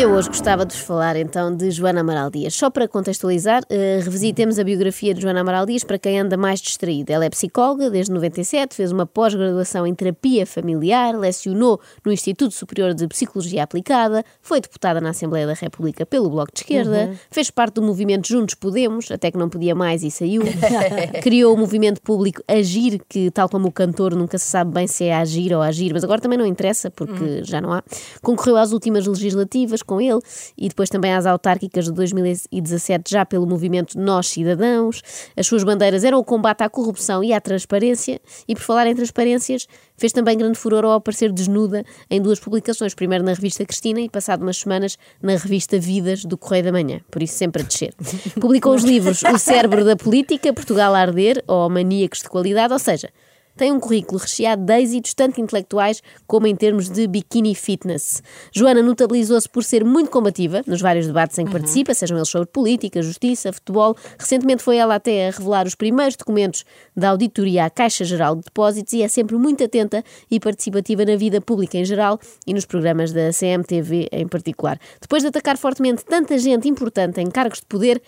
[0.00, 2.54] hoje gostava de vos falar então de Joana Amaral Dias.
[2.54, 6.60] Só para contextualizar, uh, revisitemos a biografia de Joana Amaral Dias para quem anda mais
[6.60, 7.12] distraído.
[7.12, 12.94] Ela é psicóloga desde 97, fez uma pós-graduação em terapia familiar, lecionou no Instituto Superior
[12.94, 17.16] de Psicologia Aplicada, foi deputada na Assembleia da República pelo Bloco de Esquerda, uhum.
[17.30, 20.42] fez parte do movimento Juntos Podemos, até que não podia mais e saiu.
[21.22, 25.04] Criou o movimento público Agir, que tal como o cantor nunca se sabe bem se
[25.04, 27.44] é agir ou agir, mas agora também não interessa porque uhum.
[27.44, 27.82] já não há.
[28.22, 30.20] Concorreu às últimas legislativas com ele
[30.56, 35.02] e depois também às autárquicas de 2017, já pelo movimento Nós Cidadãos.
[35.36, 38.94] As suas bandeiras eram o combate à corrupção e à transparência, e por falar em
[38.94, 44.00] transparências, fez também grande furor ao aparecer desnuda em duas publicações, primeiro na revista Cristina
[44.00, 47.64] e passado umas semanas na revista Vidas do Correio da Manhã, por isso sempre a
[47.64, 47.94] descer.
[48.40, 52.78] Publicou os livros O Cérebro da Política, Portugal a Arder ou Maníacos de Qualidade, ou
[52.78, 53.10] seja,
[53.56, 58.22] tem um currículo recheado de êxitos, tanto intelectuais como em termos de bikini fitness.
[58.52, 61.60] Joana notabilizou-se por ser muito combativa nos vários debates em que uhum.
[61.60, 63.96] participa, sejam eles sobre política, justiça, futebol.
[64.18, 66.64] Recentemente foi ela até a revelar os primeiros documentos
[66.96, 71.16] da auditoria à Caixa Geral de Depósitos e é sempre muito atenta e participativa na
[71.16, 74.78] vida pública em geral e nos programas da CMTV em particular.
[75.00, 78.02] Depois de atacar fortemente tanta gente importante em cargos de poder,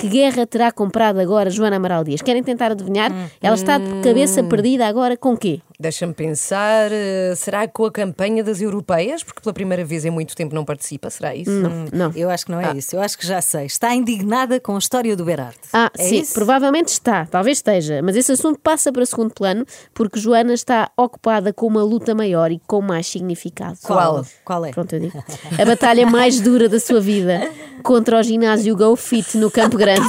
[0.00, 2.22] que guerra terá comprado agora Joana Amaral Dias?
[2.22, 3.12] Querem tentar adivinhar?
[3.12, 3.26] Hum.
[3.42, 5.60] Ela está de cabeça perdida agora com quê?
[5.78, 9.22] Deixa-me pensar, eh, será com a campanha das europeias?
[9.22, 11.50] Porque pela primeira vez em muito tempo não participa, será isso?
[11.50, 12.12] Não, não.
[12.14, 12.74] Eu acho que não é ah.
[12.74, 13.66] isso, eu acho que já sei.
[13.66, 15.58] Está indignada com a história do Berardo.
[15.72, 16.34] Ah, é sim, isso?
[16.34, 21.52] provavelmente está, talvez esteja, mas esse assunto passa para segundo plano porque Joana está ocupada
[21.52, 23.78] com uma luta maior e com mais significado.
[23.82, 24.24] Qual?
[24.44, 24.70] Qual é?
[24.70, 25.22] Pronto, eu digo.
[25.58, 27.40] A batalha mais dura da sua vida
[27.82, 30.06] contra o ginásio Go Fit no Campo Grande.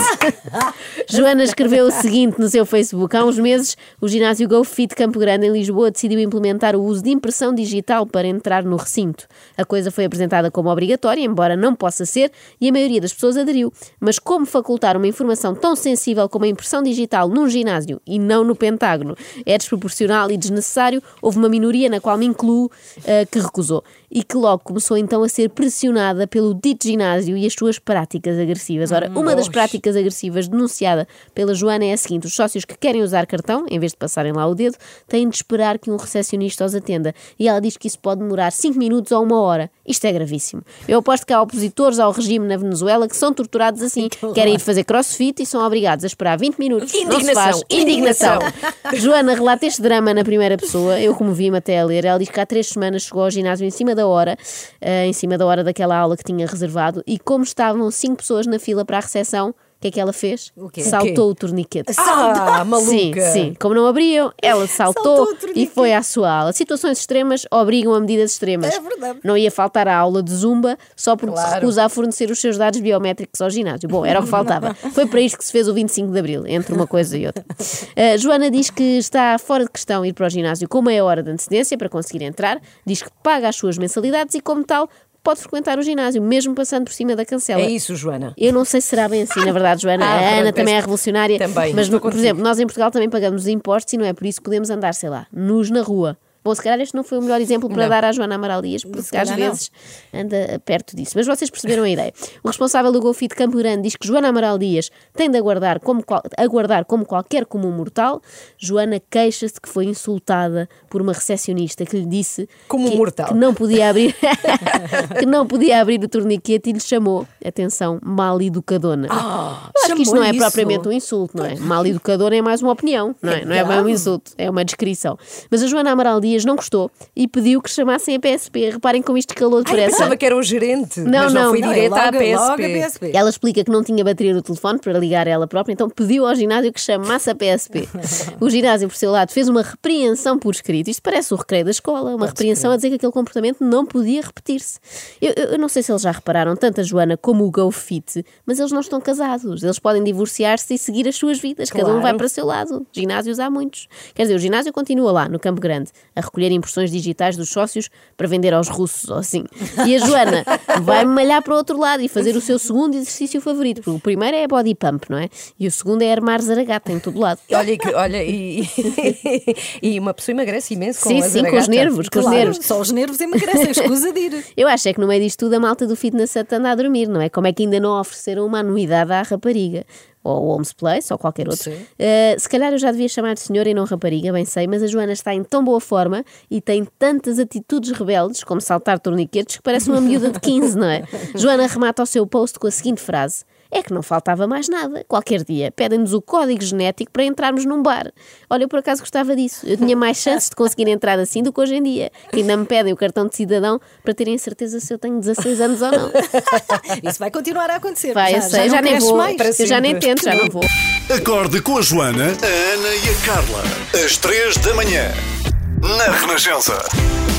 [1.10, 5.20] Joana escreveu o seguinte no seu Facebook: há uns meses, o ginásio Go Fit Campo
[5.20, 9.28] Grande em Lisboa decidiu implementar o uso de impressão digital para entrar no recinto.
[9.58, 13.38] A coisa foi apresentada como obrigatória, embora não possa ser, e a maioria das pessoas
[13.38, 13.74] aderiu.
[14.00, 18.44] Mas como facultar uma informação tão sensível como a impressão digital num ginásio e não
[18.44, 19.16] no Pentágono
[19.46, 24.24] é desproporcional e desnecessário, houve uma minoria na qual me incluo uh, que recusou e
[24.24, 28.92] que logo começou então a ser pressionada pelo dito ginásio e as suas práticas agressivas.
[28.92, 33.04] Ora, uma das práticas agressivas denunciada pela Joana é a seguinte: os sócios que querem
[33.04, 34.76] usar cartão, em vez de passarem lá o dedo,
[35.08, 37.14] têm de esperar que um recepcionista os atenda.
[37.38, 39.70] E ela diz que isso pode demorar 5 minutos ou uma hora.
[39.92, 40.64] Isto é gravíssimo.
[40.88, 44.08] Eu aposto que há opositores ao regime na Venezuela que são torturados assim.
[44.34, 46.94] Querem ir fazer crossfit e são obrigados a esperar 20 minutos.
[46.94, 47.62] Indignação.
[47.70, 48.40] Indignação.
[48.96, 50.98] Joana relata este drama na primeira pessoa.
[50.98, 53.66] Eu, como vi-me até a ler, ela diz que há três semanas chegou ao ginásio
[53.66, 54.38] em cima da hora,
[54.82, 58.48] uh, em cima da hora daquela aula que tinha reservado, e como estavam cinco pessoas
[58.48, 60.52] na fila para a recepção, que é que ela fez?
[60.56, 60.84] O quê?
[60.84, 61.92] Saltou o, o torniquete.
[61.98, 62.88] Ah, maluca!
[62.88, 63.56] Sim, sim.
[63.60, 66.54] Como não abriam, ela saltou, saltou e foi à sua aula.
[66.54, 68.76] Situações extremas obrigam a medidas extremas.
[68.76, 69.20] É verdade.
[69.24, 71.50] Não ia faltar a aula de zumba só porque claro.
[71.50, 73.90] se recusa a fornecer os seus dados biométricos ao ginásio.
[73.90, 74.76] Bom, era o que faltava.
[74.94, 77.44] foi para isto que se fez o 25 de Abril, entre uma coisa e outra.
[77.50, 81.24] Uh, Joana diz que está fora de questão ir para o ginásio com meia hora
[81.24, 82.62] de antecedência para conseguir entrar.
[82.86, 84.88] Diz que paga as suas mensalidades e, como tal,
[85.24, 87.62] pode frequentar o ginásio, mesmo passando por cima da cancela.
[87.62, 88.34] É isso, Joana.
[88.38, 90.02] Eu não sei se será bem assim, na verdade, Joana.
[90.12, 91.38] Ah, a Ana também é revolucionária.
[91.38, 91.74] Também.
[91.74, 94.44] Mas, por exemplo, nós em Portugal também pagamos impostos e não é por isso que
[94.44, 96.18] podemos andar, sei lá, nus na rua.
[96.44, 97.90] Bom, se calhar este não foi o melhor exemplo para não.
[97.90, 99.72] dar à Joana Amaral Dias, porque às vezes
[100.12, 100.22] não.
[100.22, 101.14] anda perto disso.
[101.16, 102.12] Mas vocês perceberam a ideia.
[102.44, 105.80] O responsável do Golfi de Campo Grande diz que Joana Amaral Dias tem de aguardar
[105.80, 106.04] como,
[106.38, 108.22] aguardar como qualquer comum mortal.
[108.58, 113.28] Joana queixa-se que foi insultada por uma recepcionista que lhe disse como que, mortal.
[113.28, 114.16] que não podia abrir
[115.20, 119.08] que não podia abrir o torniquete e lhe chamou, atenção, mal educadona.
[119.10, 120.40] Ah, acho que isto não é isso.
[120.40, 121.56] propriamente um insulto, não é?
[121.56, 123.46] Mal educadora é mais uma opinião, não é?
[123.46, 125.18] Não é bem um insulto, é uma descrição.
[125.50, 128.70] Mas a Joana Amaral Dias Dias não gostou e pediu que chamassem a PSP.
[128.72, 129.86] Reparem como isto calou depressa.
[129.86, 132.36] Ai, pensava que era o gerente, não, mas não, não foi direto logo, à PSP.
[132.36, 133.12] Logo PSP.
[133.14, 136.34] Ela explica que não tinha bateria no telefone para ligar ela própria, então pediu ao
[136.34, 137.88] ginásio que chamasse a PSP.
[138.40, 140.90] o ginásio, por seu lado, fez uma repreensão por escrito.
[140.90, 144.22] Isto parece o recreio da escola, uma repreensão a dizer que aquele comportamento não podia
[144.22, 144.80] repetir-se.
[145.22, 148.26] Eu, eu, eu, não sei se eles já repararam, tanto a Joana como o GoFit,
[148.46, 149.64] mas eles não estão casados.
[149.64, 151.70] Eles podem divorciar-se e seguir as suas vidas.
[151.70, 151.88] Claro.
[151.88, 152.86] Cada um vai para o seu lado.
[152.92, 153.88] Ginásios há muitos.
[154.14, 157.90] Quer dizer, o ginásio continua lá, no Campo Grande, a recolher impressões digitais dos sócios
[158.16, 159.46] para vender aos russos ou assim.
[159.86, 160.44] E a Joana
[160.82, 164.00] vai malhar para o outro lado e fazer o seu segundo exercício favorito, porque o
[164.00, 165.30] primeiro é body pump, não é?
[165.60, 167.40] E o segundo é armar zaragata em todo lado.
[167.52, 168.68] Olha, olha e,
[169.82, 172.44] e uma pessoa emagrece imenso com sim, a sim, com os nervos, com claro, os
[172.44, 172.66] nervos.
[172.66, 174.46] Só os nervos emagrecem, escusa de ir.
[174.56, 177.08] Eu acho é que no meio disto tudo a malta do fitness anda a dormir,
[177.08, 177.30] não é?
[177.30, 179.86] Como é que ainda não ofereceram uma anuidade à rapariga?
[180.24, 181.72] Ou Homes Place, ou qualquer outro.
[181.72, 184.84] Uh, se calhar eu já devia chamar de senhora e não rapariga, bem sei, mas
[184.84, 189.58] a Joana está em tão boa forma e tem tantas atitudes rebeldes, como saltar torniquetes,
[189.58, 191.04] que parece uma miúda de 15, não é?
[191.36, 195.06] Joana remata o seu post com a seguinte frase: é que não faltava mais nada.
[195.08, 198.12] Qualquer dia pedem-nos o código genético para entrarmos num bar.
[198.50, 199.66] Olha, eu por acaso gostava disso.
[199.66, 202.58] Eu tinha mais chances de conseguir entrar assim do que hoje em dia, que ainda
[202.58, 205.92] me pedem o cartão de cidadão para terem certeza se eu tenho 16 anos ou
[205.92, 206.12] não.
[207.10, 208.14] Isso vai continuar a acontecer.
[208.14, 209.18] Vai, eu já, sei, já, já, não nem vou.
[209.18, 209.60] mais.
[209.60, 210.64] Eu já nem tento, já não vou.
[211.10, 213.64] Acorde com a Joana, a Ana e a Carla.
[214.06, 215.12] Às três da manhã.
[215.82, 217.31] Na Renascença.